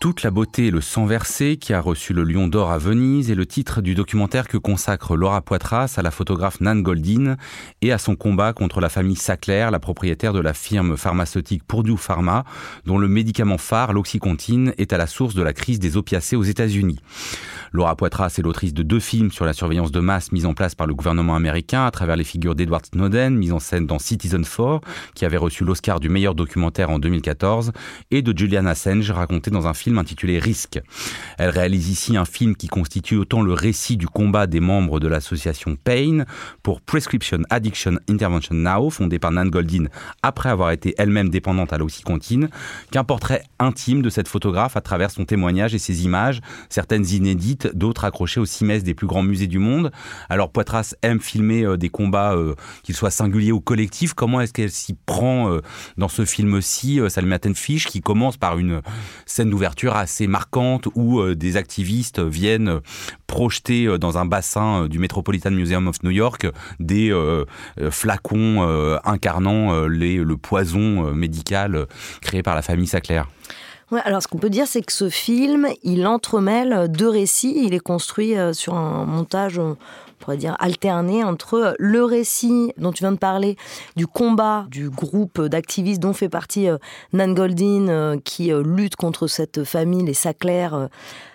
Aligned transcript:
Toute 0.00 0.22
la 0.22 0.30
beauté 0.30 0.68
et 0.68 0.70
le 0.70 0.80
sang 0.80 1.04
versé 1.04 1.58
qui 1.58 1.74
a 1.74 1.80
reçu 1.82 2.14
le 2.14 2.24
Lion 2.24 2.48
d'Or 2.48 2.70
à 2.70 2.78
Venise 2.78 3.30
est 3.30 3.34
le 3.34 3.44
titre 3.44 3.82
du 3.82 3.94
documentaire 3.94 4.48
que 4.48 4.56
consacre 4.56 5.14
Laura 5.14 5.42
Poitras 5.42 5.92
à 5.98 6.00
la 6.00 6.10
photographe 6.10 6.62
Nan 6.62 6.82
Goldin 6.82 7.36
et 7.82 7.92
à 7.92 7.98
son 7.98 8.16
combat 8.16 8.54
contre 8.54 8.80
la 8.80 8.88
famille 8.88 9.16
Sackler, 9.16 9.68
la 9.70 9.78
propriétaire 9.78 10.32
de 10.32 10.40
la 10.40 10.54
firme 10.54 10.96
pharmaceutique 10.96 11.64
Purdue 11.68 11.98
Pharma, 11.98 12.44
dont 12.86 12.96
le 12.96 13.08
médicament 13.08 13.58
phare, 13.58 13.92
l'oxycontine, 13.92 14.72
est 14.78 14.94
à 14.94 14.96
la 14.96 15.06
source 15.06 15.34
de 15.34 15.42
la 15.42 15.52
crise 15.52 15.80
des 15.80 15.98
opiacés 15.98 16.34
aux 16.34 16.44
États-Unis. 16.44 16.98
Laura 17.72 17.94
Poitras 17.94 18.34
est 18.38 18.42
l'autrice 18.42 18.72
de 18.72 18.82
deux 18.82 19.00
films 19.00 19.30
sur 19.30 19.44
la 19.44 19.52
surveillance 19.52 19.92
de 19.92 20.00
masse 20.00 20.32
mis 20.32 20.46
en 20.46 20.54
place 20.54 20.74
par 20.74 20.86
le 20.86 20.94
gouvernement 20.94 21.36
américain 21.36 21.84
à 21.84 21.90
travers 21.90 22.16
les 22.16 22.24
figures 22.24 22.54
d'Edward 22.54 22.86
Snowden, 22.86 23.36
mise 23.36 23.52
en 23.52 23.60
scène 23.60 23.86
dans 23.86 23.98
Citizen 23.98 24.44
4, 24.44 24.80
qui 25.14 25.26
avait 25.26 25.36
reçu 25.36 25.62
l'Oscar 25.62 26.00
du 26.00 26.08
meilleur 26.08 26.34
documentaire 26.34 26.88
en 26.88 26.98
2014, 26.98 27.72
et 28.10 28.22
de 28.22 28.36
Julian 28.36 28.64
Assange, 28.64 29.10
raconté 29.10 29.50
dans 29.50 29.66
un 29.66 29.74
film 29.74 29.89
intitulé 29.98 30.38
Risque. 30.38 30.80
Elle 31.38 31.50
réalise 31.50 31.88
ici 31.88 32.16
un 32.16 32.24
film 32.24 32.56
qui 32.56 32.68
constitue 32.68 33.16
autant 33.16 33.42
le 33.42 33.52
récit 33.52 33.96
du 33.96 34.06
combat 34.06 34.46
des 34.46 34.60
membres 34.60 35.00
de 35.00 35.08
l'association 35.08 35.76
PAIN 35.76 36.24
pour 36.62 36.80
Prescription 36.80 37.40
Addiction 37.50 37.98
Intervention 38.08 38.54
Now, 38.54 38.90
fondée 38.90 39.18
par 39.18 39.32
Nan 39.32 39.50
Goldin 39.50 39.86
après 40.22 40.48
avoir 40.48 40.70
été 40.70 40.94
elle-même 40.98 41.30
dépendante 41.30 41.72
à 41.72 41.78
l'oxycontine, 41.78 42.48
qu'un 42.90 43.04
portrait 43.04 43.44
intime 43.58 44.02
de 44.02 44.10
cette 44.10 44.28
photographe 44.28 44.76
à 44.76 44.80
travers 44.80 45.10
son 45.10 45.24
témoignage 45.24 45.74
et 45.74 45.78
ses 45.78 46.04
images, 46.04 46.40
certaines 46.68 47.06
inédites 47.06 47.68
d'autres 47.74 48.04
accrochés 48.04 48.40
aux 48.40 48.46
cimaises 48.46 48.84
des 48.84 48.94
plus 48.94 49.06
grands 49.06 49.22
musées 49.22 49.46
du 49.46 49.58
monde. 49.58 49.90
Alors 50.28 50.50
Poitras 50.50 50.94
aime 51.02 51.20
filmer 51.20 51.64
euh, 51.64 51.76
des 51.76 51.88
combats, 51.88 52.34
euh, 52.34 52.54
qu'ils 52.82 52.94
soient 52.94 53.10
singuliers 53.10 53.52
ou 53.52 53.60
collectifs. 53.60 54.14
Comment 54.14 54.40
est-ce 54.40 54.52
qu'elle 54.52 54.70
s'y 54.70 54.94
prend 54.94 55.50
euh, 55.50 55.60
dans 55.96 56.08
ce 56.08 56.24
film-ci, 56.24 57.00
Salma 57.08 57.38
Tenfish, 57.38 57.86
qui 57.86 58.00
commence 58.00 58.36
par 58.36 58.58
une 58.58 58.82
scène 59.26 59.50
d'ouverture 59.50 59.79
assez 59.88 60.26
marquante 60.26 60.88
où 60.94 61.22
des 61.34 61.56
activistes 61.56 62.20
viennent 62.20 62.80
projeter 63.26 63.98
dans 63.98 64.18
un 64.18 64.24
bassin 64.24 64.88
du 64.88 64.98
Metropolitan 64.98 65.50
Museum 65.50 65.88
of 65.88 66.02
New 66.02 66.10
York 66.10 66.46
des 66.78 67.12
flacons 67.90 68.98
incarnant 69.04 69.86
les, 69.86 70.16
le 70.18 70.36
poison 70.36 71.12
médical 71.14 71.86
créé 72.20 72.42
par 72.42 72.54
la 72.54 72.62
famille 72.62 72.86
Alors 73.92 74.22
ce 74.22 74.28
qu'on 74.28 74.38
peut 74.38 74.50
dire, 74.50 74.68
c'est 74.68 74.82
que 74.82 74.92
ce 74.92 75.08
film, 75.08 75.66
il 75.82 76.06
entremêle 76.06 76.86
deux 76.88 77.08
récits. 77.08 77.64
Il 77.64 77.74
est 77.74 77.80
construit 77.80 78.36
euh, 78.36 78.52
sur 78.52 78.74
un 78.74 79.04
montage, 79.04 79.58
on 79.58 79.76
pourrait 80.20 80.36
dire, 80.36 80.56
alterné 80.60 81.24
entre 81.24 81.74
le 81.76 82.04
récit 82.04 82.72
dont 82.76 82.92
tu 82.92 83.02
viens 83.02 83.10
de 83.10 83.18
parler, 83.18 83.56
du 83.96 84.06
combat 84.06 84.66
du 84.70 84.90
groupe 84.90 85.40
d'activistes 85.42 86.00
dont 86.00 86.12
fait 86.12 86.28
partie 86.28 86.68
euh, 86.68 86.78
Nan 87.12 87.34
Goldin, 87.34 87.88
euh, 87.88 88.16
qui 88.24 88.52
lutte 88.52 88.94
contre 88.94 89.26
cette 89.26 89.64
famille, 89.64 90.04
les 90.04 90.14
Sackler, 90.14 90.68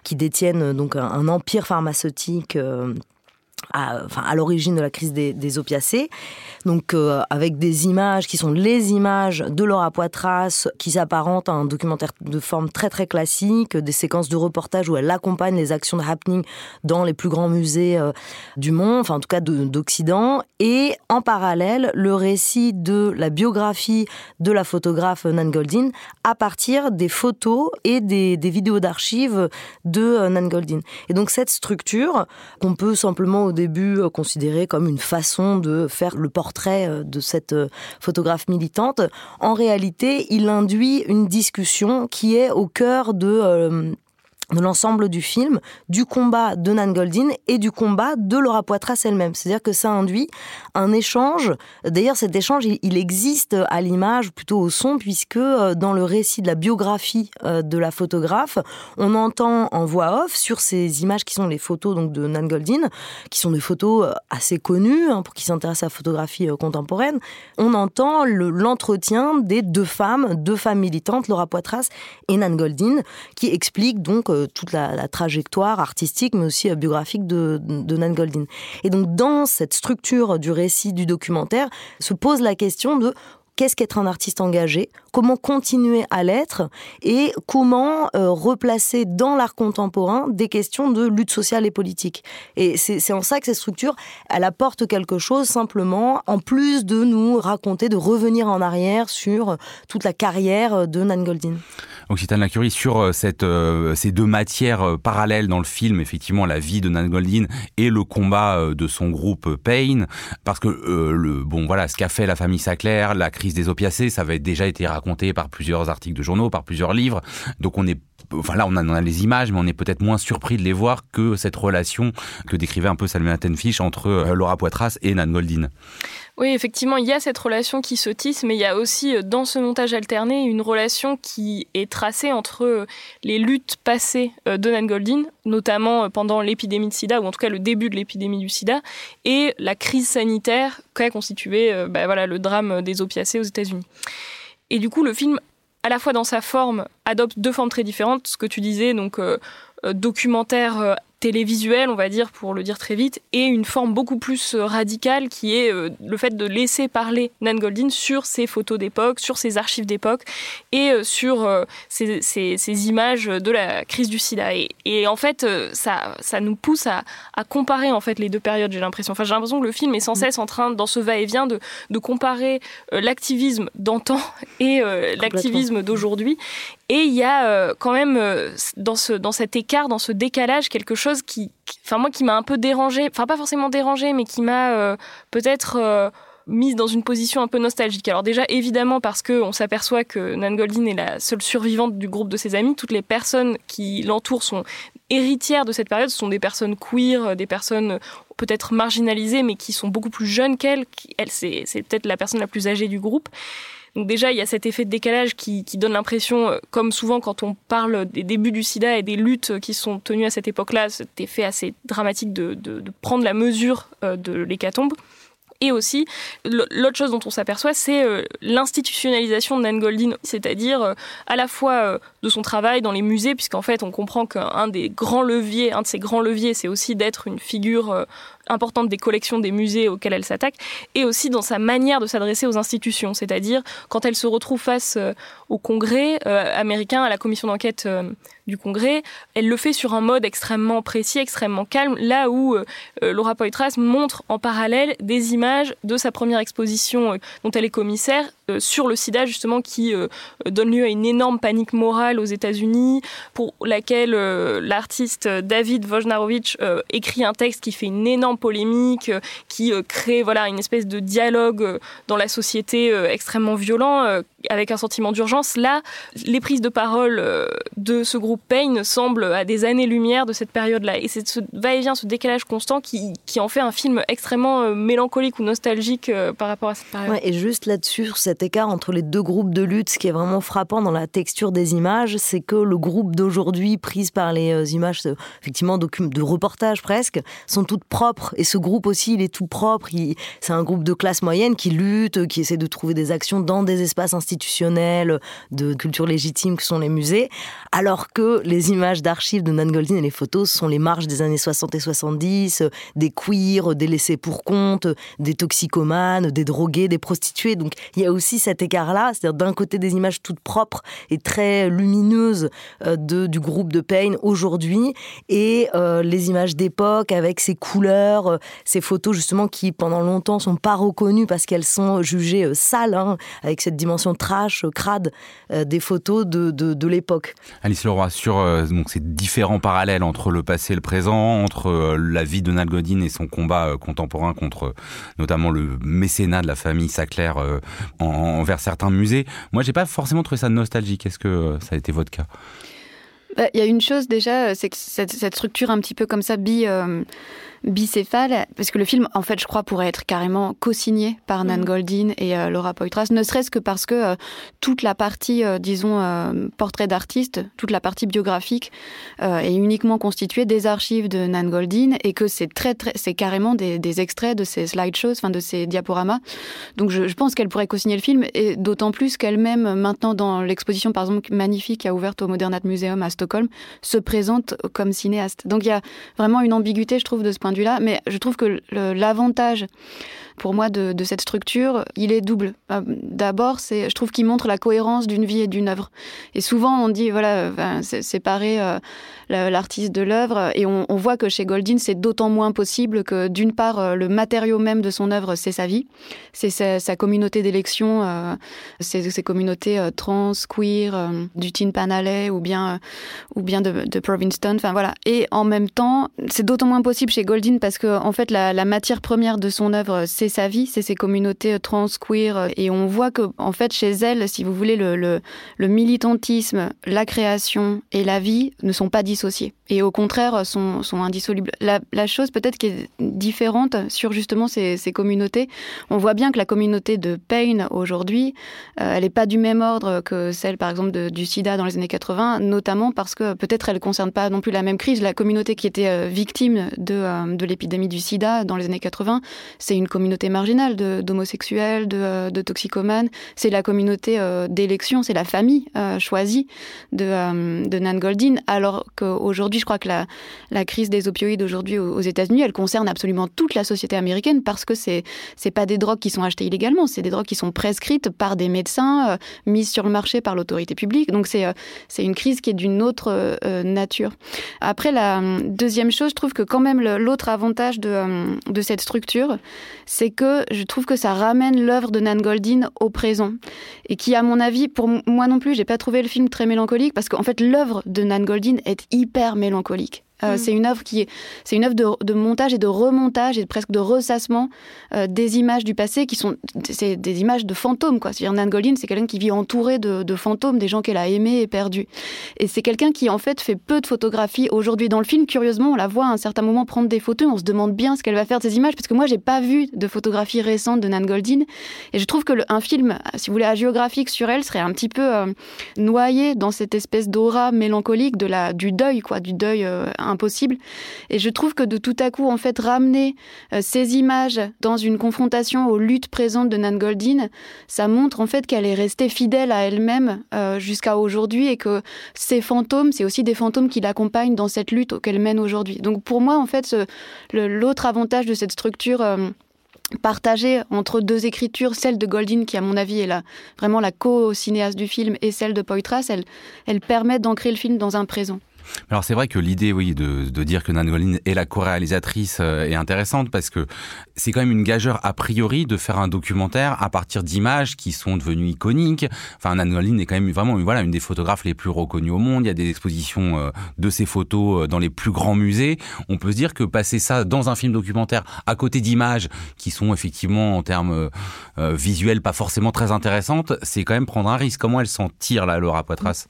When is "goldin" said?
25.51-25.89, 30.49-30.79, 46.93-47.29, 62.47-62.89, 72.55-73.01, 78.13-78.45, 101.23-101.55, 107.09-107.45, 125.31-125.69, 134.87-135.23, 157.57-157.89, 190.55-190.85, 219.79-220.11, 299.71-299.97, 351.65-352.09, 361.49-361.95, 391.45-391.77, 407.23-407.44, 447.99-448.35, 472.21-472.69, 478.25-478.57, 488.49-488.75, 501.05-501.41, 516.77-517.27, 532.05-532.45, 540.87-541.17, 549.71-549.97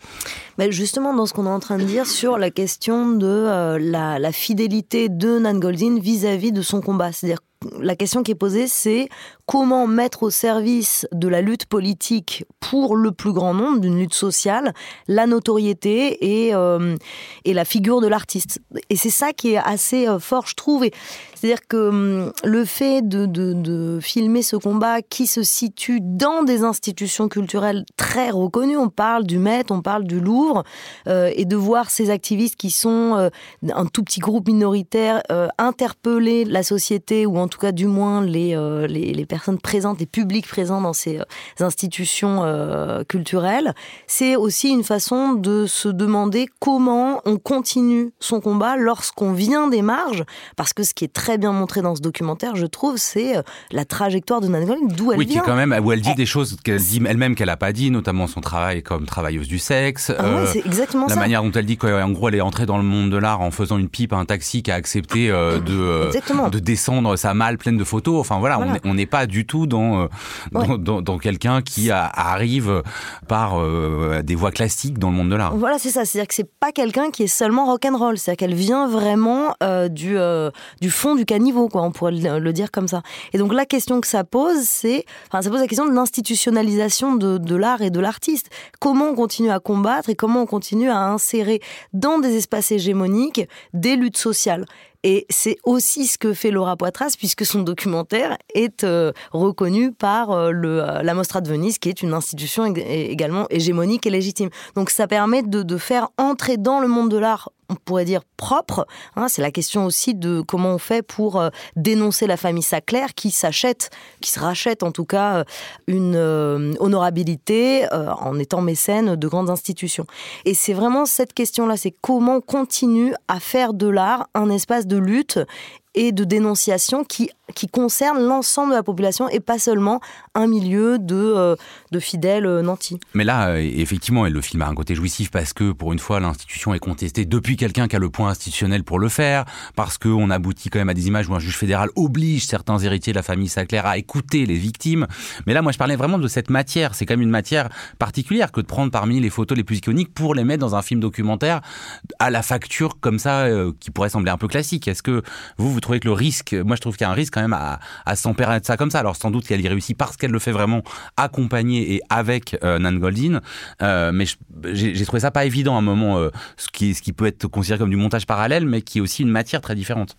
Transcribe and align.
Mais 0.57 0.71
Justement, 0.85 1.15
dans 1.15 1.25
ce 1.25 1.33
qu'on 1.33 1.45
est 1.45 1.49
en 1.49 1.59
train 1.59 1.77
de 1.77 1.83
dire 1.83 2.05
sur 2.05 2.24
la 2.33 2.49
question 2.49 3.11
de 3.11 3.27
euh, 3.27 3.77
la, 3.79 4.19
la, 4.19 4.31
fidélité 4.31 5.09
de 5.09 5.39
Nan 5.39 5.59
Goldin 5.59 5.99
vis-à-vis 5.99 6.51
de 6.51 6.61
son 6.61 6.81
combat. 6.81 7.11
C'est-à-dire 7.11 7.39
la 7.79 7.95
question 7.95 8.23
qui 8.23 8.31
est 8.31 8.35
posée, 8.35 8.67
c'est 8.67 9.09
comment 9.45 9.85
mettre 9.85 10.23
au 10.23 10.29
service 10.29 11.07
de 11.11 11.27
la 11.27 11.41
lutte 11.41 11.65
politique 11.65 12.45
pour 12.59 12.95
le 12.95 13.11
plus 13.11 13.31
grand 13.31 13.53
nombre, 13.53 13.79
d'une 13.79 13.99
lutte 13.99 14.15
sociale, 14.15 14.73
la 15.07 15.27
notoriété 15.27 16.45
et, 16.45 16.55
euh, 16.55 16.95
la 17.45 17.65
figure 17.65 18.01
de 18.01 18.07
l'artiste. 18.07 18.59
Et 18.89 18.95
c'est 18.95 19.11
ça 19.11 19.33
qui 19.33 19.53
est 19.53 19.57
assez 19.57 20.07
euh, 20.07 20.19
fort, 20.19 20.47
je 20.47 20.55
trouve. 20.55 20.85
C'est-à-dire 21.35 21.67
que 21.67 21.89
hum, 21.89 22.33
le 22.43 22.65
fait 22.65 23.07
de, 23.07 23.99
filmer 24.01 24.41
ce 24.41 24.55
combat 24.55 25.01
qui 25.01 25.27
se 25.27 25.43
situe 25.43 25.99
dans 26.01 26.43
des 26.43 26.63
institutions 26.63 27.27
culturelles 27.27 27.85
très 27.97 28.31
reconnues, 28.31 28.77
on 28.77 28.89
parle 28.89 29.25
du 29.25 29.37
Met, 29.37 29.71
on 29.71 29.81
parle 29.81 30.05
du 30.05 30.19
Louvre, 30.19 30.63
euh, 31.07 31.31
et 31.35 31.45
de 31.45 31.55
voir 31.55 31.89
ces 31.89 32.09
activistes 32.09 32.55
qui 32.55 32.71
sont 32.71 33.29
un 33.73 33.85
tout 33.85 34.03
petit 34.03 34.19
groupe 34.19 34.47
minoritaire 34.47 35.21
interpeller 35.57 36.45
la 36.45 36.63
société 36.63 37.25
ou 37.25 37.37
en 37.37 37.47
tout 37.47 37.59
cas 37.59 37.71
du 37.71 37.87
moins 37.87 38.21
les, 38.21 38.55
les, 38.87 39.13
les 39.13 39.25
personnes 39.25 39.34
présentes, 39.61 39.99
les 39.99 40.05
publics 40.05 40.47
présents 40.47 40.81
dans 40.81 40.93
ces 40.93 41.19
euh, 41.19 41.23
institutions 41.59 42.43
euh, 42.43 43.03
culturelles, 43.03 43.73
c'est 44.07 44.35
aussi 44.35 44.69
une 44.69 44.83
façon 44.83 45.33
de 45.33 45.65
se 45.65 45.87
demander 45.87 46.47
comment 46.59 47.21
on 47.25 47.37
continue 47.37 48.11
son 48.19 48.41
combat 48.41 48.75
lorsqu'on 48.77 49.33
vient 49.33 49.67
des 49.67 49.81
marges, 49.81 50.23
parce 50.55 50.73
que 50.73 50.83
ce 50.83 50.93
qui 50.93 51.05
est 51.05 51.13
très 51.13 51.37
bien 51.37 51.51
montré 51.51 51.81
dans 51.81 51.95
ce 51.95 52.01
documentaire, 52.01 52.55
je 52.55 52.65
trouve, 52.65 52.97
c'est 52.97 53.37
euh, 53.37 53.41
la 53.71 53.85
trajectoire 53.85 54.41
de 54.41 54.47
Nan 54.47 54.65
d'où 54.89 55.11
elle 55.11 55.19
oui, 55.19 55.25
vient. 55.25 55.41
Oui, 55.41 55.45
quand 55.45 55.55
même, 55.55 55.75
où 55.83 55.91
elle 55.91 56.01
dit 56.01 56.15
des 56.15 56.25
choses 56.25 56.57
qu'elle 56.63 56.81
dit 56.81 57.01
elle-même 57.05 57.35
qu'elle 57.35 57.47
n'a 57.47 57.57
pas 57.57 57.73
dit, 57.73 57.91
notamment 57.91 58.27
son 58.27 58.41
travail 58.41 58.83
comme 58.83 59.05
travailleuse 59.05 59.47
du 59.47 59.59
sexe. 59.59 60.11
Ah 60.17 60.45
c'est 60.51 60.65
exactement 60.65 61.07
la 61.07 61.13
ça. 61.13 61.19
manière 61.19 61.43
dont 61.43 61.51
elle 61.51 61.65
dit 61.65 61.77
qu'en 61.77 62.09
gros, 62.11 62.29
elle 62.29 62.35
est 62.35 62.41
entrée 62.41 62.65
dans 62.65 62.77
le 62.77 62.83
monde 62.83 63.09
de 63.09 63.17
l'art 63.17 63.41
en 63.41 63.51
faisant 63.51 63.77
une 63.77 63.89
pipe 63.89 64.13
à 64.13 64.17
un 64.17 64.25
taxi 64.25 64.63
qui 64.63 64.71
a 64.71 64.75
accepté 64.75 65.27
de, 65.29 66.49
de 66.49 66.59
descendre 66.59 67.15
sa 67.15 67.33
malle 67.33 67.57
pleine 67.57 67.77
de 67.77 67.83
photos. 67.83 68.19
Enfin 68.19 68.39
voilà, 68.39 68.59
on 68.83 68.93
n'est 68.93 69.05
pas 69.05 69.24
du 69.27 69.45
tout 69.45 69.67
dans, 69.67 70.07
euh, 70.55 70.77
dans, 70.77 71.17
quelqu'un 71.17 71.61
qui 71.61 71.91
arrive 71.91 72.83
par 73.27 73.59
euh, 73.59 74.21
des 74.23 74.35
voies 74.35 74.51
classiques 74.51 74.99
dans 74.99 75.09
le 75.09 75.15
monde 75.15 75.29
de 75.29 75.35
l'art. 75.35 75.55
Voilà, 75.55 75.79
c'est 75.79 75.89
ça. 75.89 76.05
C'est-à-dire 76.05 76.27
que 76.27 76.35
c'est 76.35 76.49
pas 76.59 76.71
quelqu'un 76.71 77.11
qui 77.11 77.23
est 77.23 77.27
seulement 77.27 77.65
rock'n'roll. 77.65 78.17
C'est-à-dire 78.17 78.37
qu'elle 78.37 78.55
vient 78.55 78.87
vraiment 78.87 79.55
euh, 79.63 79.87
du, 79.87 80.17
du 80.81 80.89
fond 80.89 81.15
du 81.15 81.25
caniveau, 81.25 81.69
quoi. 81.69 81.81
On 81.83 81.91
pourrait 81.91 82.11
le, 82.11 82.53
dire 82.53 82.71
comme 82.71 82.87
ça. 82.87 83.01
Et 83.33 83.37
donc 83.37 83.53
la 83.53 83.65
question 83.65 84.01
que 84.01 84.07
ça 84.07 84.23
pose, 84.23 84.61
c'est, 84.61 85.05
enfin, 85.27 85.41
ça 85.41 85.49
pose 85.49 85.59
la 85.59 85.67
question 85.67 85.85
de 85.85 85.93
l'institutionnalisation 85.93 87.15
de, 87.15 87.37
de 87.37 87.55
l'art 87.55 87.81
et 87.81 87.89
de 87.89 87.99
l'artiste. 87.99 88.49
Comment 88.79 89.09
on 89.09 89.15
continue 89.15 89.51
à 89.51 89.59
combattre 89.59 90.09
et 90.09 90.15
comment 90.15 90.43
on 90.43 90.45
continue 90.45 90.89
à 90.89 90.99
insérer 90.99 91.61
dans 91.93 92.19
des 92.19 92.35
espaces 92.37 92.71
hégémoniques 92.71 93.47
des 93.73 93.95
luttes 93.95 94.17
sociales? 94.17 94.65
Et 95.07 95.27
c'est 95.29 95.57
aussi 95.63 96.07
ce 96.07 96.17
que 96.17 96.33
fait 96.33 96.49
Laura 96.49 96.75
Poitras, 96.75 97.13
puisque 97.15 97.45
son 97.45 97.61
documentaire 97.61 98.39
est 98.55 98.83
euh, 98.83 99.11
reconnu 99.31 99.91
par 99.91 100.31
euh, 100.31 100.51
euh, 100.51 101.03
la 101.03 101.13
Mostra 101.13 101.41
de 101.41 101.47
Venise, 101.47 101.77
qui 101.77 101.89
est 101.89 102.01
une 102.01 102.11
institution 102.11 102.65
également 102.65 103.45
hégémonique 103.51 104.07
et 104.07 104.09
légitime. 104.09 104.49
Donc 104.75 104.89
ça 104.89 105.05
permet 105.05 105.43
de 105.43 105.77
faire 105.77 106.09
entrer 106.17 106.57
dans 106.57 106.79
le 106.79 106.87
monde 106.87 107.09
de 107.09 107.17
l'art 107.17 107.51
on 107.69 107.75
pourrait 107.75 108.05
dire 108.05 108.21
propre. 108.37 108.87
Hein, 109.15 109.27
c'est 109.27 109.41
la 109.41 109.51
question 109.51 109.85
aussi 109.85 110.13
de 110.13 110.41
comment 110.41 110.73
on 110.73 110.77
fait 110.77 111.01
pour 111.01 111.39
euh, 111.39 111.49
dénoncer 111.75 112.27
la 112.27 112.37
famille 112.37 112.63
Saclair 112.63 113.13
qui 113.13 113.31
s'achète, 113.31 113.89
qui 114.21 114.31
se 114.31 114.39
rachète 114.39 114.83
en 114.83 114.91
tout 114.91 115.05
cas 115.05 115.37
euh, 115.37 115.43
une 115.87 116.15
euh, 116.15 116.73
honorabilité 116.79 117.87
en 117.91 118.37
étant 118.39 118.61
mécène 118.61 119.15
de 119.15 119.27
grandes 119.27 119.49
institutions. 119.49 120.05
Et 120.45 120.53
c'est 120.53 120.73
vraiment 120.73 121.05
cette 121.05 121.33
question-là, 121.33 121.77
c'est 121.77 121.93
comment 122.01 122.37
on 122.37 122.41
continue 122.41 123.13
à 123.27 123.39
faire 123.39 123.73
de 123.73 123.87
l'art 123.87 124.27
un 124.33 124.49
espace 124.49 124.87
de 124.87 124.97
lutte 124.97 125.39
et 125.95 126.11
de 126.11 126.23
dénonciation 126.23 127.03
qui, 127.03 127.31
qui 127.53 127.67
concerne 127.67 128.21
l'ensemble 128.21 128.71
de 128.71 128.75
la 128.75 128.83
population 128.83 129.29
et 129.29 129.39
pas 129.39 129.59
seulement 129.59 130.01
un 130.33 130.47
milieu 130.47 130.99
de, 130.99 131.15
euh, 131.15 131.55
de 131.91 131.99
fidèles 131.99 132.45
euh, 132.45 132.61
nantis. 132.61 132.99
Mais 133.13 133.23
là, 133.23 133.49
euh, 133.49 133.57
effectivement, 133.57 134.25
le 134.25 134.41
film 134.41 134.61
a 134.61 134.67
un 134.67 134.75
côté 134.75 134.95
jouissif 134.95 135.31
parce 135.31 135.53
que, 135.53 135.71
pour 135.71 135.93
une 135.93 135.99
fois, 135.99 136.19
l'institution 136.19 136.73
est 136.73 136.79
contestée 136.79 137.25
depuis 137.25 137.55
quelqu'un 137.55 137.87
qui 137.87 137.95
a 137.95 137.99
le 137.99 138.09
point 138.09 138.29
institutionnel 138.29 138.83
pour 138.83 138.99
le 138.99 139.09
faire, 139.09 139.45
parce 139.75 139.97
qu'on 139.97 140.29
aboutit 140.29 140.69
quand 140.69 140.79
même 140.79 140.89
à 140.89 140.93
des 140.93 141.07
images 141.07 141.29
où 141.29 141.35
un 141.35 141.39
juge 141.39 141.57
fédéral 141.57 141.89
oblige 141.95 142.45
certains 142.45 142.77
héritiers 142.79 143.13
de 143.13 143.17
la 143.17 143.23
famille 143.23 143.47
Saclair 143.47 143.85
à 143.85 143.97
écouter 143.97 144.45
les 144.45 144.55
victimes. 144.55 145.07
Mais 145.47 145.53
là, 145.53 145.61
moi, 145.61 145.71
je 145.71 145.77
parlais 145.77 145.95
vraiment 145.95 146.19
de 146.19 146.27
cette 146.27 146.49
matière. 146.49 146.95
C'est 146.95 147.05
quand 147.05 147.13
même 147.13 147.21
une 147.21 147.29
matière 147.29 147.69
particulière 147.99 148.51
que 148.51 148.59
de 148.59 148.65
prendre 148.65 148.91
parmi 148.91 149.19
les 149.19 149.29
photos 149.29 149.57
les 149.57 149.63
plus 149.63 149.77
iconiques 149.77 150.13
pour 150.13 150.35
les 150.35 150.43
mettre 150.43 150.59
dans 150.59 150.75
un 150.75 150.81
film 150.81 150.99
documentaire 150.99 151.61
à 152.19 152.29
la 152.29 152.41
facture 152.41 152.99
comme 152.99 153.19
ça, 153.19 153.47
qui 153.79 153.91
pourrait 153.91 154.09
sembler 154.09 154.31
un 154.31 154.37
peu 154.37 154.47
classique. 154.47 154.87
Est-ce 154.87 155.03
que 155.03 155.21
vous, 155.57 155.71
vous 155.71 155.81
trouvez 155.85 155.99
que 155.99 156.07
le 156.07 156.13
risque, 156.13 156.53
moi 156.53 156.75
je 156.75 156.81
trouve 156.81 156.97
qu'il 156.97 157.05
y 157.05 157.07
a 157.07 157.11
un 157.11 157.13
risque 157.13 157.33
quand 157.33 157.41
même 157.41 157.53
à, 157.53 157.79
à 158.05 158.15
s'empérer 158.15 158.59
de 158.59 158.65
ça 158.65 158.75
comme 158.75 158.91
ça. 158.91 158.99
Alors 158.99 159.15
sans 159.15 159.31
doute 159.31 159.45
qu'elle 159.45 159.61
y 159.61 159.67
réussit 159.67 159.97
parce 159.97 160.17
qu'elle 160.17 160.31
le 160.31 160.39
fait 160.39 160.51
vraiment 160.51 160.81
accompagné 161.15 161.93
et 161.93 162.01
avec 162.09 162.57
euh, 162.63 162.79
Nan 162.79 162.99
Goldin, 162.99 163.41
euh, 163.81 164.11
mais 164.13 164.25
j'ai 164.73 165.05
trouvé 165.05 165.21
ça 165.21 165.31
pas 165.31 165.45
évident 165.45 165.75
à 165.75 165.79
un 165.79 165.81
moment, 165.81 166.17
euh, 166.17 166.29
ce, 166.57 166.67
qui, 166.67 166.93
ce 166.93 167.01
qui 167.01 167.13
peut 167.13 167.25
être 167.27 167.47
considéré 167.47 167.79
comme 167.79 167.89
du 167.89 167.95
montage 167.95 168.25
parallèle, 168.25 168.65
mais 168.65 168.81
qui 168.81 168.97
est 168.97 169.01
aussi 169.01 169.21
une 169.21 169.29
matière 169.29 169.61
très 169.61 169.75
différente. 169.75 170.17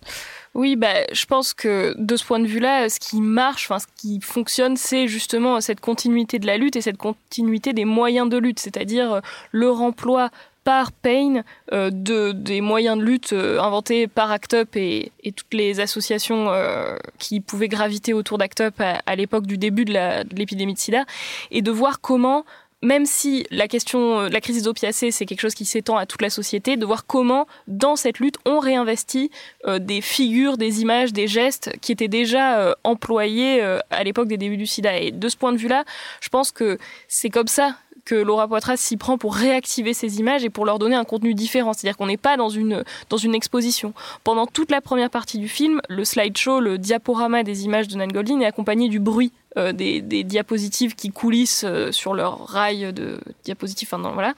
Oui, 0.53 0.75
bah, 0.75 1.05
je 1.11 1.25
pense 1.25 1.53
que 1.53 1.93
de 1.97 2.15
ce 2.15 2.25
point 2.25 2.39
de 2.39 2.47
vue-là, 2.47 2.89
ce 2.89 2.99
qui 2.99 3.21
marche, 3.21 3.69
enfin, 3.69 3.79
ce 3.79 3.85
qui 3.95 4.19
fonctionne, 4.21 4.75
c'est 4.75 5.07
justement 5.07 5.61
cette 5.61 5.81
continuité 5.81 6.39
de 6.39 6.47
la 6.47 6.57
lutte 6.57 6.75
et 6.75 6.81
cette 6.81 6.97
continuité 6.97 7.73
des 7.73 7.85
moyens 7.85 8.27
de 8.29 8.37
lutte, 8.37 8.59
c'est-à-dire 8.59 9.21
le 9.51 9.69
remploi 9.69 10.29
par 10.67 10.91
Payne 10.91 11.45
euh, 11.71 11.89
de, 11.93 12.33
des 12.33 12.59
moyens 12.59 12.97
de 12.97 13.03
lutte 13.03 13.31
euh, 13.31 13.57
inventés 13.61 14.07
par 14.07 14.29
ACT 14.33 14.53
UP 14.53 14.75
et, 14.75 15.13
toutes 15.33 15.53
les 15.53 15.79
associations 15.79 16.49
euh, 16.49 16.97
qui 17.19 17.39
pouvaient 17.39 17.69
graviter 17.69 18.11
autour 18.11 18.37
d'ACT 18.37 18.63
UP 18.63 18.81
à, 18.81 19.15
l'époque 19.15 19.47
du 19.47 19.57
début 19.57 19.85
de 19.85 19.93
l'épidémie 20.35 20.73
de, 20.73 20.77
sida, 20.77 21.05
et 21.51 21.61
de 21.61 21.71
voir 21.71 22.01
comment 22.01 22.43
même 22.83 23.05
si 23.05 23.47
la 23.49 23.69
question, 23.69 24.23
la 24.23 24.41
crise 24.41 24.61
des 24.61 24.67
opiacés, 24.67 25.09
c'est 25.09 25.25
quelque 25.25 25.39
chose 25.39 25.55
qui 25.55 25.65
s'étend 25.65 25.95
à 25.95 26.05
toute 26.05 26.21
la 26.21 26.29
société, 26.29 26.75
de 26.75 26.85
voir 26.85 27.07
comment, 27.07 27.47
dans 27.67 27.95
cette 27.95 28.19
lutte, 28.19 28.37
on 28.45 28.59
réinvestit 28.59 29.31
des 29.79 29.99
figures, 29.99 30.57
des 30.57 30.81
images, 30.81 31.11
des 31.11 31.27
gestes 31.27 31.71
qui 31.81 31.91
étaient 31.91 32.07
déjà 32.07 32.75
employés 32.83 33.63
à 33.89 34.03
l'époque 34.03 34.27
des 34.27 34.37
débuts 34.37 34.57
du 34.57 34.67
sida. 34.67 34.95
Et 34.95 35.11
de 35.11 35.27
ce 35.27 35.35
point 35.35 35.53
de 35.53 35.57
vue-là, 35.57 35.85
je 36.21 36.29
pense 36.29 36.51
que 36.51 36.77
c'est 37.07 37.31
comme 37.31 37.47
ça 37.47 37.77
que 38.07 38.15
Laura 38.15 38.47
Poitras 38.47 38.77
s'y 38.77 38.95
prend 38.95 39.17
pour 39.17 39.35
réactiver 39.35 39.93
ces 39.93 40.19
images 40.19 40.45
et 40.45 40.49
pour 40.49 40.65
leur 40.65 40.79
donner 40.79 40.95
un 40.95 41.03
contenu 41.03 41.33
différent. 41.33 41.73
C'est-à-dire 41.73 41.97
qu'on 41.97 42.07
n'est 42.07 42.15
pas 42.15 42.37
dans 42.37 42.47
une, 42.47 42.85
dans 43.09 43.17
une 43.17 43.35
exposition. 43.35 43.93
Pendant 44.23 44.47
toute 44.47 44.71
la 44.71 44.79
première 44.79 45.09
partie 45.09 45.39
du 45.39 45.49
film, 45.49 45.81
le 45.89 46.05
slideshow, 46.05 46.61
le 46.61 46.77
diaporama 46.77 47.43
des 47.43 47.65
images 47.65 47.89
de 47.89 47.97
Nan 47.97 48.09
Goldin 48.09 48.39
est 48.39 48.45
accompagné 48.45 48.87
du 48.87 49.01
bruit 49.01 49.33
euh, 49.57 49.73
des, 49.73 50.01
diapositives 50.23 50.95
qui 50.95 51.09
coulissent 51.09 51.65
euh, 51.67 51.91
sur 51.91 52.13
leur 52.13 52.47
rail 52.47 52.93
de 52.93 53.19
diapositives. 53.43 53.89
Enfin, 53.91 54.11
voilà. 54.13 54.33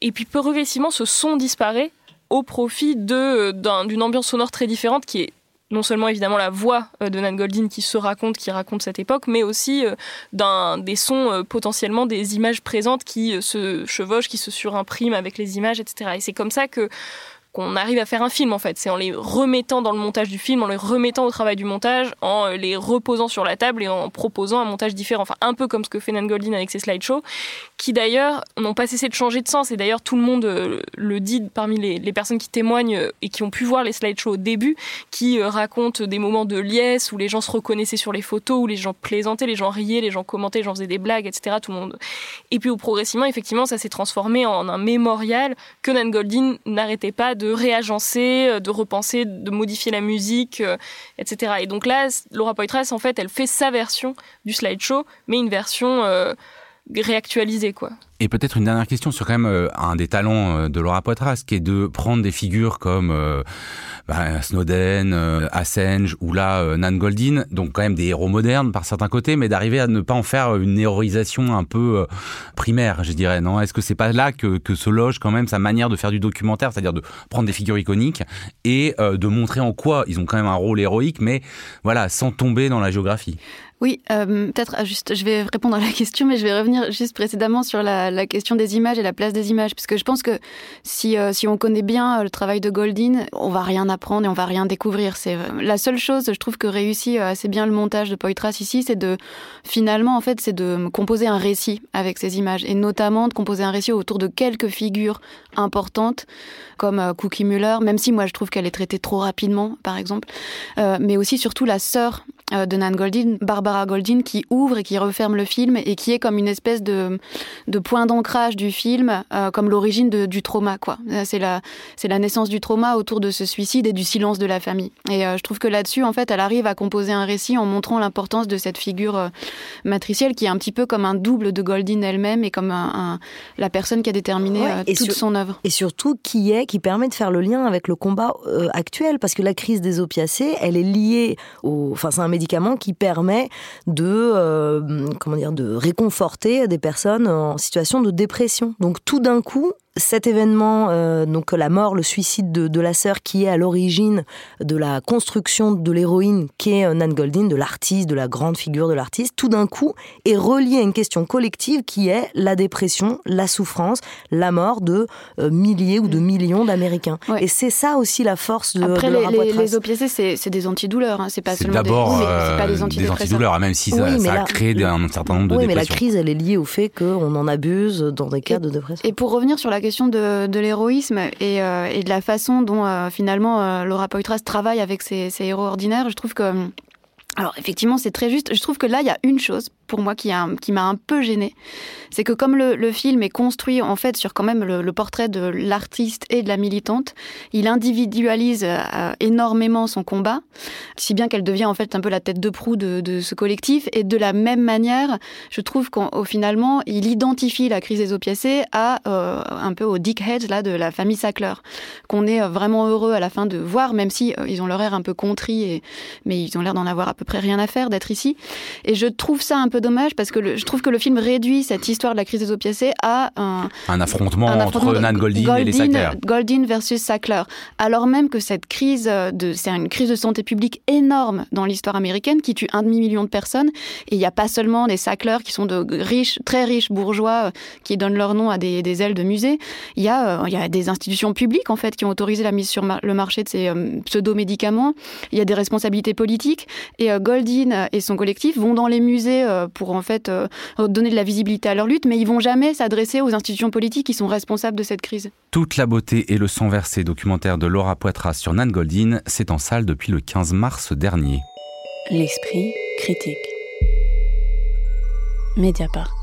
Et 0.00 0.10
puis 0.10 0.24
progressivement, 0.24 0.90
ce 0.90 1.04
son 1.04 1.36
disparaît 1.36 1.90
au 2.30 2.42
profit 2.42 2.96
d'une 2.96 4.02
ambiance 4.02 4.28
sonore 4.28 4.50
très 4.50 4.66
différente 4.66 5.04
qui 5.04 5.20
est 5.20 5.32
non 5.72 5.82
seulement 5.82 6.06
évidemment 6.06 6.38
la 6.38 6.50
voix 6.50 6.86
euh, 7.02 7.10
de 7.10 7.18
Nan 7.18 7.34
Goldin 7.36 7.66
qui 7.68 7.82
se 7.82 7.96
raconte, 7.98 8.36
qui 8.36 8.50
raconte 8.52 8.82
cette 8.82 9.00
époque, 9.00 9.26
mais 9.26 9.42
aussi 9.42 9.84
d'un, 10.32 10.78
des 10.78 10.96
sons 10.96 11.44
potentiellement 11.48 12.06
des 12.06 12.36
images 12.36 12.60
présentes 12.60 13.02
qui 13.04 13.42
se 13.42 13.84
chevauchent, 13.86 14.28
qui 14.28 14.38
se 14.38 14.50
surimpriment 14.50 15.14
avec 15.14 15.38
les 15.38 15.56
images, 15.56 15.80
etc. 15.80 16.12
Et 16.16 16.20
c'est 16.20 16.32
comme 16.32 16.50
ça 16.50 16.68
que 16.68 16.88
qu'on 17.52 17.76
arrive 17.76 17.98
à 17.98 18.06
faire 18.06 18.22
un 18.22 18.30
film 18.30 18.52
en 18.52 18.58
fait. 18.58 18.78
C'est 18.78 18.88
en 18.88 18.96
les 18.96 19.12
remettant 19.14 19.82
dans 19.82 19.92
le 19.92 19.98
montage 19.98 20.28
du 20.30 20.38
film, 20.38 20.62
en 20.62 20.68
les 20.68 20.76
remettant 20.76 21.26
au 21.26 21.30
travail 21.30 21.54
du 21.54 21.64
montage, 21.64 22.12
en 22.22 22.46
euh, 22.46 22.56
les 22.56 22.76
reposant 22.76 23.28
sur 23.28 23.44
la 23.44 23.56
table 23.56 23.82
et 23.82 23.88
en 23.88 24.08
proposant 24.08 24.60
un 24.60 24.64
montage 24.64 24.94
différent. 24.94 25.22
Enfin, 25.22 25.34
un 25.42 25.52
peu 25.52 25.68
comme 25.68 25.84
ce 25.84 25.90
que 25.90 26.00
fait 26.00 26.12
Nan 26.12 26.26
Goldin 26.26 26.54
avec 26.54 26.70
ses 26.70 26.78
slideshows, 26.78 27.22
qui 27.76 27.92
d'ailleurs 27.92 28.42
n'ont 28.58 28.72
pas 28.72 28.86
cessé 28.86 29.08
de 29.08 29.14
changer 29.14 29.42
de 29.42 29.48
sens. 29.48 29.70
Et 29.70 29.76
d'ailleurs, 29.76 30.00
tout 30.00 30.16
le 30.16 30.22
monde 30.22 30.46
euh, 30.46 30.80
le 30.96 31.20
dit 31.20 31.42
parmi 31.52 31.78
les, 31.78 32.12
personnes 32.12 32.38
qui 32.38 32.48
témoignent 32.48 32.96
euh, 32.96 33.10
et 33.20 33.28
qui 33.28 33.42
ont 33.42 33.50
pu 33.50 33.64
voir 33.64 33.84
les 33.84 33.92
slideshows 33.92 34.32
au 34.32 34.36
début, 34.38 34.76
qui 35.10 35.42
racontent 35.42 36.04
des 36.04 36.18
moments 36.18 36.46
de 36.46 36.58
liesse 36.58 37.12
où 37.12 37.18
les 37.18 37.28
gens 37.28 37.42
se 37.42 37.50
reconnaissaient 37.50 37.96
sur 37.98 38.12
les 38.12 38.22
photos, 38.22 38.62
où 38.62 38.66
les 38.66 38.76
gens 38.76 38.94
plaisantaient, 38.94 39.46
les 39.46 39.56
gens 39.56 39.68
riaient, 39.68 40.00
les 40.00 40.10
gens 40.10 40.24
commentaient, 40.24 40.60
les 40.60 40.64
gens 40.64 40.74
faisaient 40.74 40.86
des 40.86 40.98
blagues, 40.98 41.26
etc. 41.26 41.56
Tout 41.60 41.72
le 41.72 41.78
monde. 41.78 41.98
Et 42.50 42.58
puis, 42.58 42.70
au 42.70 42.76
progressivement, 42.76 43.26
effectivement, 43.26 43.66
ça 43.66 43.76
s'est 43.76 43.90
transformé 43.90 44.46
en 44.46 44.68
un 44.68 44.78
mémorial 44.78 45.54
que 45.82 45.90
Nan 45.90 46.10
Goldin 46.10 46.56
n'arrêtait 46.64 47.12
pas 47.12 47.34
de 47.34 47.41
de 47.42 47.52
réagencer, 47.52 48.46
euh, 48.48 48.60
de 48.60 48.70
repenser, 48.70 49.24
de 49.24 49.50
modifier 49.50 49.90
la 49.90 50.00
musique, 50.00 50.60
euh, 50.60 50.76
etc. 51.18 51.54
Et 51.60 51.66
donc 51.66 51.86
là, 51.86 52.08
Laura 52.30 52.54
Poitras, 52.54 52.88
en 52.92 52.98
fait, 52.98 53.18
elle 53.18 53.28
fait 53.28 53.46
sa 53.46 53.70
version 53.70 54.14
du 54.44 54.52
slideshow, 54.52 55.04
mais 55.26 55.38
une 55.38 55.48
version 55.48 56.04
euh, 56.90 57.00
réactualisée, 57.02 57.72
quoi. 57.72 57.90
Et 58.20 58.28
peut-être 58.28 58.56
une 58.56 58.64
dernière 58.64 58.86
question 58.86 59.10
sur 59.10 59.26
quand 59.26 59.36
même 59.36 59.68
un 59.74 59.96
des 59.96 60.06
talents 60.06 60.68
de 60.68 60.80
Laura 60.80 61.02
Poitras, 61.02 61.42
qui 61.44 61.56
est 61.56 61.60
de 61.60 61.88
prendre 61.88 62.22
des 62.22 62.30
figures 62.30 62.78
comme 62.78 63.10
bah, 64.08 64.42
Snowden, 64.42 65.12
euh, 65.12 65.48
Assange 65.52 66.16
ou 66.20 66.32
là 66.32 66.60
euh, 66.60 66.76
Nan 66.76 66.98
Goldin, 66.98 67.44
donc 67.50 67.72
quand 67.72 67.82
même 67.82 67.94
des 67.94 68.06
héros 68.06 68.28
modernes 68.28 68.72
par 68.72 68.84
certains 68.84 69.08
côtés, 69.08 69.36
mais 69.36 69.48
d'arriver 69.48 69.78
à 69.78 69.86
ne 69.86 70.00
pas 70.00 70.14
en 70.14 70.22
faire 70.22 70.56
une 70.56 70.78
héroïsation 70.78 71.56
un 71.56 71.64
peu 71.64 72.00
euh, 72.00 72.06
primaire, 72.56 73.04
je 73.04 73.12
dirais. 73.12 73.40
Non, 73.40 73.60
est-ce 73.60 73.72
que 73.72 73.80
c'est 73.80 73.94
pas 73.94 74.12
là 74.12 74.32
que, 74.32 74.58
que 74.58 74.74
se 74.74 74.90
loge 74.90 75.18
quand 75.18 75.30
même 75.30 75.46
sa 75.46 75.58
manière 75.58 75.88
de 75.88 75.96
faire 75.96 76.10
du 76.10 76.20
documentaire, 76.20 76.72
c'est-à-dire 76.72 76.92
de 76.92 77.02
prendre 77.30 77.46
des 77.46 77.52
figures 77.52 77.78
iconiques 77.78 78.22
et 78.64 78.94
de 78.98 79.26
montrer 79.26 79.60
en 79.60 79.72
quoi 79.72 80.04
ils 80.06 80.18
ont 80.20 80.24
quand 80.24 80.36
même 80.36 80.46
un 80.46 80.54
rôle 80.54 80.80
héroïque, 80.80 81.20
mais 81.20 81.42
voilà, 81.84 82.08
sans 82.08 82.30
tomber 82.30 82.68
dans 82.68 82.80
la 82.80 82.90
géographie? 82.90 83.38
Oui, 83.82 84.00
euh, 84.12 84.52
peut-être 84.52 84.76
ah, 84.78 84.84
juste, 84.84 85.16
je 85.16 85.24
vais 85.24 85.42
répondre 85.42 85.74
à 85.74 85.80
la 85.80 85.90
question, 85.92 86.24
mais 86.24 86.36
je 86.36 86.44
vais 86.44 86.56
revenir 86.56 86.92
juste 86.92 87.16
précédemment 87.16 87.64
sur 87.64 87.82
la, 87.82 88.26
question 88.28 88.54
des 88.54 88.76
images 88.76 88.96
et 88.96 89.02
la 89.02 89.12
place 89.12 89.32
des 89.32 89.50
images, 89.50 89.74
parce 89.74 89.88
que 89.88 89.96
je 89.96 90.04
pense 90.04 90.22
que 90.22 90.38
si, 90.84 91.18
euh, 91.18 91.32
si 91.32 91.48
on 91.48 91.58
connaît 91.58 91.82
bien 91.82 92.20
euh, 92.20 92.22
le 92.22 92.30
travail 92.30 92.60
de 92.60 92.70
Goldin, 92.70 93.26
on 93.32 93.48
va 93.48 93.62
rien 93.62 93.88
apprendre 93.88 94.24
et 94.24 94.28
on 94.28 94.34
va 94.34 94.46
rien 94.46 94.66
découvrir. 94.66 95.16
C'est 95.16 95.36
la 95.60 95.78
seule 95.78 95.98
chose, 95.98 96.26
je 96.26 96.38
trouve 96.38 96.58
que 96.58 96.68
réussit 96.68 97.18
assez 97.18 97.48
bien 97.48 97.66
le 97.66 97.72
montage 97.72 98.08
de 98.08 98.14
Poitras 98.14 98.56
ici, 98.60 98.84
c'est 98.84 98.94
de 98.94 99.16
finalement 99.64 100.16
en 100.16 100.20
fait, 100.20 100.40
c'est 100.40 100.52
de 100.52 100.88
composer 100.92 101.26
un 101.26 101.38
récit 101.38 101.82
avec 101.92 102.20
ces 102.20 102.38
images 102.38 102.64
et 102.64 102.74
notamment 102.74 103.26
de 103.26 103.34
composer 103.34 103.64
un 103.64 103.72
récit 103.72 103.90
autour 103.90 104.18
de 104.18 104.28
quelques 104.28 104.68
figures 104.68 105.20
importantes 105.56 106.26
comme 106.76 107.14
Cookie 107.16 107.44
Muller, 107.44 107.78
même 107.82 107.98
si 107.98 108.12
moi 108.12 108.26
je 108.26 108.32
trouve 108.32 108.48
qu'elle 108.48 108.66
est 108.66 108.70
traitée 108.70 109.00
trop 109.00 109.18
rapidement, 109.18 109.76
par 109.82 109.96
exemple, 109.96 110.28
mais 110.76 111.16
aussi 111.16 111.38
surtout 111.38 111.64
la 111.64 111.78
sœur 111.78 112.24
de 112.50 112.76
Nan 112.76 112.94
Goldin, 112.94 113.36
Barbara 113.40 113.86
Goldin, 113.86 114.20
qui 114.22 114.44
ouvre 114.50 114.78
et 114.78 114.82
qui 114.82 114.98
referme 114.98 115.36
le 115.36 115.44
film 115.44 115.76
et 115.76 115.94
qui 115.94 116.12
est 116.12 116.18
comme 116.18 116.36
une 116.36 116.48
espèce 116.48 116.82
de, 116.82 117.18
de 117.66 117.78
point 117.78 118.06
d'ancrage 118.06 118.56
du 118.56 118.70
film, 118.70 119.24
euh, 119.32 119.50
comme 119.50 119.70
l'origine 119.70 120.10
du 120.10 120.42
trauma. 120.42 120.76
quoi. 120.78 120.98
Euh, 121.10 121.22
c'est 121.24 121.38
la, 121.38 121.60
c'est 121.96 122.08
la 122.08 122.18
naissance 122.18 122.48
du 122.48 122.60
trauma 122.60 122.96
autour 122.96 123.20
de 123.20 123.30
ce 123.30 123.46
suicide 123.46 123.86
et 123.86 123.92
du 123.92 124.04
silence 124.04 124.38
de 124.38 124.46
la 124.46 124.60
famille. 124.60 124.92
Et 125.10 125.26
euh, 125.26 125.36
je 125.38 125.42
trouve 125.42 125.58
que 125.58 125.68
là-dessus, 125.68 126.04
en 126.04 126.12
fait, 126.12 126.30
elle 126.30 126.40
arrive 126.40 126.66
à 126.66 126.74
composer 126.74 127.12
un 127.12 127.24
récit 127.24 127.56
en 127.56 127.64
montrant 127.64 127.98
l'importance 127.98 128.48
de 128.48 128.56
cette 128.56 128.78
figure 128.78 129.30
matricielle 129.84 130.34
qui 130.34 130.44
est 130.44 130.48
un 130.48 130.58
petit 130.58 130.72
peu 130.72 130.84
comme 130.84 131.04
un 131.04 131.14
double 131.14 131.52
de 131.52 131.62
Goldin 131.62 132.02
elle-même 132.02 132.44
et 132.44 132.50
comme 132.50 132.70
un, 132.70 133.18
la 133.58 133.70
personne 133.70 134.02
qui 134.02 134.10
a 134.10 134.12
déterminé 134.12 134.60
toute 134.96 135.12
son 135.12 135.34
œuvre. 135.34 135.58
Et 135.64 135.70
surtout 135.70 136.18
qui 136.22 136.52
est, 136.52 136.66
qui 136.66 136.78
permet 136.78 137.08
de 137.08 137.14
faire 137.14 137.30
le 137.30 137.40
lien 137.40 137.64
avec 137.64 137.88
le 137.88 137.96
combat 137.96 138.34
actuel, 138.72 139.18
parce 139.18 139.34
que 139.34 139.42
la 139.42 139.54
crise 139.54 139.80
des 139.80 140.00
opiacés, 140.00 140.54
elle 140.60 140.76
est 140.76 140.82
liée 140.82 141.36
au, 141.62 141.90
enfin, 141.92 142.10
c'est 142.10 142.20
un 142.20 142.28
qui 142.76 142.92
permet 142.92 143.48
de, 143.86 144.04
euh, 144.06 145.08
comment 145.20 145.36
dire, 145.36 145.52
de 145.52 145.74
réconforter 145.74 146.68
des 146.68 146.78
personnes 146.78 147.26
en 147.26 147.58
situation 147.58 148.00
de 148.00 148.10
dépression. 148.10 148.74
Donc 148.80 149.04
tout 149.04 149.20
d'un 149.20 149.40
coup, 149.40 149.72
cet 149.96 150.26
événement, 150.26 150.88
euh, 150.90 151.26
donc 151.26 151.52
la 151.52 151.68
mort, 151.68 151.94
le 151.94 152.02
suicide 152.02 152.50
de, 152.50 152.80
la 152.80 152.94
sœur, 152.94 153.22
qui 153.22 153.44
est 153.44 153.48
à 153.48 153.56
l'origine 153.56 154.24
de 154.60 154.76
la 154.76 155.00
construction 155.00 155.72
de 155.72 155.92
l'héroïne, 155.92 156.48
qui 156.56 156.72
est 156.72 156.86
euh, 156.86 156.94
Nan 156.94 157.12
Goldin, 157.12 157.44
de 157.44 157.56
l'artiste, 157.56 158.08
de 158.08 158.14
la 158.14 158.26
grande 158.26 158.56
figure 158.56 158.88
de 158.88 158.94
l'artiste, 158.94 159.34
tout 159.36 159.48
d'un 159.48 159.66
coup 159.66 159.92
est 160.24 160.36
relié 160.36 160.78
à 160.78 160.80
une 160.80 160.94
question 160.94 161.26
collective 161.26 161.82
qui 161.84 162.08
est 162.08 162.30
la 162.34 162.56
dépression, 162.56 163.20
la 163.26 163.46
souffrance, 163.46 164.00
la 164.30 164.50
mort 164.50 164.80
de 164.80 165.06
euh, 165.38 165.50
milliers 165.50 165.98
ou 165.98 166.08
de 166.08 166.18
millions 166.18 166.64
d'Américains. 166.64 167.18
Et 167.38 167.48
c'est 167.48 167.70
ça 167.70 167.96
aussi 167.96 168.24
la 168.24 168.36
force 168.36 168.76
de, 168.76 168.84
Après, 168.84 169.10
de 169.10 169.16
les, 169.30 169.52
les, 169.52 169.74
opiacés, 169.74 170.08
c'est 170.08 170.50
des 170.50 170.66
antidouleurs, 170.66 171.20
hein. 171.20 171.28
c'est 171.28 171.42
pas 171.42 171.54
seulement 171.54 171.82
des, 171.82 171.90
pas 171.90 172.66
des, 172.66 172.82
antidouleurs, 172.82 173.58
même 173.58 173.74
si 173.74 173.90
ça, 173.90 174.06
a 174.06 174.44
créé 174.44 174.82
un 174.82 175.08
certain 175.08 175.34
nombre 175.34 175.48
de 175.48 175.56
Oui, 175.56 175.66
mais 175.66 175.74
la 175.74 175.84
crise, 175.84 176.16
elle 176.16 176.30
est 176.30 176.34
liée 176.34 176.56
au 176.56 176.64
fait 176.64 176.88
qu'on 176.88 177.34
en 177.34 177.46
abuse 177.46 178.00
dans 178.00 178.28
des 178.28 178.40
cas 178.40 178.58
de 178.58 178.70
dépression. 178.70 179.06
Et 179.06 179.12
pour 179.12 179.30
revenir 179.30 179.58
sur 179.58 179.68
la 179.68 179.81
question 179.82 180.08
de, 180.08 180.58
l'héroïsme 180.58 181.18
et, 181.40 181.62
euh, 181.62 181.86
et, 181.86 182.02
de 182.02 182.08
la 182.08 182.20
façon 182.22 182.62
dont 182.62 182.86
euh, 182.86 183.10
finalement 183.10 183.60
euh, 183.60 183.84
Laura 183.84 184.08
Poitras 184.08 184.38
travaille 184.38 184.80
avec 184.80 185.02
ses 185.02 185.30
héros 185.40 185.62
ordinaires, 185.62 186.08
je 186.08 186.14
trouve 186.14 186.32
que 186.32 186.70
alors 187.36 187.54
effectivement, 187.56 187.96
c'est 187.96 188.10
très 188.10 188.28
juste. 188.28 188.54
Je 188.54 188.60
trouve 188.60 188.76
que 188.76 188.86
là, 188.86 189.00
il 189.00 189.06
y 189.06 189.10
a 189.10 189.18
une 189.22 189.38
chose 189.38 189.70
pour 189.92 190.00
moi 190.00 190.14
qui, 190.14 190.32
m'a 190.72 190.88
un 190.88 190.94
peu 190.94 191.20
gênée, 191.20 191.54
c'est 192.08 192.24
que 192.24 192.32
comme 192.32 192.56
le, 192.56 192.92
film 192.92 193.22
est 193.22 193.28
construit 193.28 193.82
en 193.82 193.94
fait 193.94 194.16
sur 194.16 194.32
quand 194.32 194.42
même 194.42 194.64
le, 194.64 194.92
portrait 194.94 195.28
de 195.28 195.40
l'artiste 195.40 196.24
et 196.30 196.42
de 196.42 196.48
la 196.48 196.56
militante, 196.56 197.14
il 197.52 197.66
individualise 197.66 198.64
euh, 198.64 199.12
énormément 199.20 199.86
son 199.86 200.02
combat, 200.02 200.40
si 200.96 201.12
bien 201.12 201.28
qu'elle 201.28 201.44
devient 201.44 201.66
en 201.66 201.74
fait 201.74 201.94
un 201.94 202.00
peu 202.00 202.08
la 202.08 202.20
tête 202.20 202.40
de 202.40 202.48
proue 202.48 202.76
de, 202.76 203.20
ce 203.20 203.34
collectif. 203.34 203.86
Et 203.92 204.02
de 204.02 204.16
la 204.16 204.32
même 204.32 204.62
manière, 204.62 205.18
je 205.50 205.60
trouve 205.60 205.90
qu'au 205.90 206.24
finalement, 206.24 206.80
il 206.86 207.04
identifie 207.04 207.68
la 207.68 207.82
crise 207.82 207.98
des 207.98 208.14
opiacés 208.14 208.62
à 208.72 208.98
euh, 209.06 209.42
un 209.46 209.74
peu 209.74 209.84
aux 209.84 209.98
dickheads 209.98 210.48
là 210.48 210.62
de 210.62 210.70
la 210.70 210.90
famille 210.90 211.16
Sackler, 211.16 211.52
qu'on 212.08 212.26
est 212.26 212.40
vraiment 212.40 212.86
heureux 212.86 213.12
à 213.12 213.20
la 213.20 213.28
fin 213.28 213.44
de 213.44 213.58
voir, 213.58 213.92
même 213.92 214.08
si 214.08 214.32
euh, 214.38 214.48
ils 214.48 214.62
ont 214.62 214.66
leur 214.66 214.80
air 214.80 214.94
un 214.94 215.02
peu 215.02 215.12
contrit, 215.12 215.64
et, 215.64 215.82
mais 216.24 216.42
ils 216.42 216.56
ont 216.56 216.62
l'air 216.62 216.72
d'en 216.72 216.86
avoir 216.86 217.08
à 217.08 217.14
peu 217.14 217.26
près 217.26 217.40
rien 217.40 217.58
à 217.58 217.66
faire 217.66 217.90
d'être 217.90 218.10
ici. 218.10 218.38
Et 218.86 218.94
je 218.94 219.06
trouve 219.06 219.42
ça 219.42 219.58
un 219.58 219.68
peu 219.68 219.81
dommage 219.82 220.14
parce 220.14 220.30
que 220.30 220.56
je 220.56 220.64
trouve 220.64 220.80
que 220.80 220.88
le 220.88 220.98
film 220.98 221.18
réduit 221.18 221.62
cette 221.62 221.86
histoire 221.88 222.14
de 222.14 222.16
la 222.16 222.24
crise 222.24 222.40
des 222.40 222.50
opiacés 222.50 222.92
à 223.02 223.30
un, 223.36 223.68
un, 223.88 224.00
affrontement, 224.00 224.46
entre 224.46 224.98
Nan 224.98 225.16
Goldin, 225.16 225.56
et 225.56 225.64
les 225.64 225.72
Sackler. 225.72 226.08
Goldin 226.24 226.64
versus 226.64 227.02
Sackler. 227.02 227.42
Alors 227.76 228.06
même 228.06 228.30
que 228.30 228.40
cette 228.40 228.66
crise, 228.66 229.04
de, 229.04 229.52
c'est 229.52 229.70
une 229.70 229.88
crise 229.88 230.08
de 230.08 230.16
santé 230.16 230.42
publique 230.42 230.80
énorme 230.86 231.44
dans 231.52 231.66
l'histoire 231.66 231.96
américaine 231.96 232.40
qui 232.40 232.54
tue 232.54 232.68
un 232.72 232.82
demi-million 232.82 233.24
de 233.24 233.28
personnes. 233.28 233.68
Et 234.08 234.14
il 234.14 234.18
n'y 234.18 234.24
a 234.24 234.30
pas 234.30 234.48
seulement 234.48 234.86
des 234.86 234.96
Sackler 234.96 235.38
qui 235.44 235.52
sont 235.52 235.66
de 235.66 235.84
riches, 236.02 236.38
très 236.44 236.64
riches 236.64 236.90
bourgeois 236.90 237.46
euh, 237.46 237.50
qui 237.84 237.96
donnent 237.96 238.16
leur 238.16 238.34
nom 238.34 238.50
à 238.50 238.58
des, 238.58 238.82
des 238.82 239.02
ailes 239.02 239.14
de 239.14 239.22
musées. 239.22 239.58
Il 239.96 240.02
y, 240.02 240.08
a, 240.08 240.42
euh, 240.42 240.44
il 240.46 240.52
y 240.52 240.56
a 240.56 240.68
des 240.68 240.88
institutions 240.88 241.32
publiques 241.34 241.70
en 241.70 241.76
fait 241.76 241.96
qui 241.96 242.04
ont 242.04 242.10
autorisé 242.10 242.42
la 242.42 242.52
mise 242.52 242.68
sur 242.68 242.84
le 243.02 243.14
marché 243.14 243.42
de 243.42 243.48
ces 243.48 243.68
euh, 243.68 244.00
pseudo-médicaments. 244.04 244.94
Il 245.32 245.38
y 245.38 245.40
a 245.40 245.44
des 245.44 245.54
responsabilités 245.54 246.14
politiques. 246.14 246.68
Et 246.98 247.10
Goldin 247.20 247.88
et 247.92 248.00
son 248.00 248.16
collectif 248.16 248.56
vont 248.56 248.74
dans 248.74 248.86
les 248.86 249.00
musées 249.00 249.44
pour 249.68 249.90
en 249.90 250.02
fait 250.02 250.28
euh, 250.28 250.48
donner 250.78 251.10
de 251.10 251.16
la 251.16 251.24
visibilité 251.24 251.68
à 251.68 251.74
leur 251.74 251.86
lutte, 251.86 252.06
mais 252.06 252.18
ils 252.18 252.26
vont 252.26 252.40
jamais 252.40 252.74
s'adresser 252.74 253.20
aux 253.20 253.34
institutions 253.34 253.70
politiques 253.70 254.06
qui 254.06 254.14
sont 254.14 254.26
responsables 254.26 254.76
de 254.76 254.82
cette 254.82 255.02
crise. 255.02 255.30
Toute 255.50 255.76
la 255.76 255.86
beauté 255.86 256.32
et 256.32 256.38
le 256.38 256.48
sang 256.48 256.68
versé 256.68 257.04
documentaire 257.04 257.58
de 257.58 257.66
Laura 257.66 257.96
Poitras 257.96 258.34
sur 258.34 258.52
Nan 258.52 258.70
Goldin, 258.70 259.20
c'est 259.26 259.50
en 259.50 259.58
salle 259.58 259.84
depuis 259.84 260.12
le 260.12 260.20
15 260.20 260.52
mars 260.52 260.92
dernier. 260.92 261.40
L'esprit 262.10 262.72
critique. 262.98 263.36
Mediapart. 265.56 266.21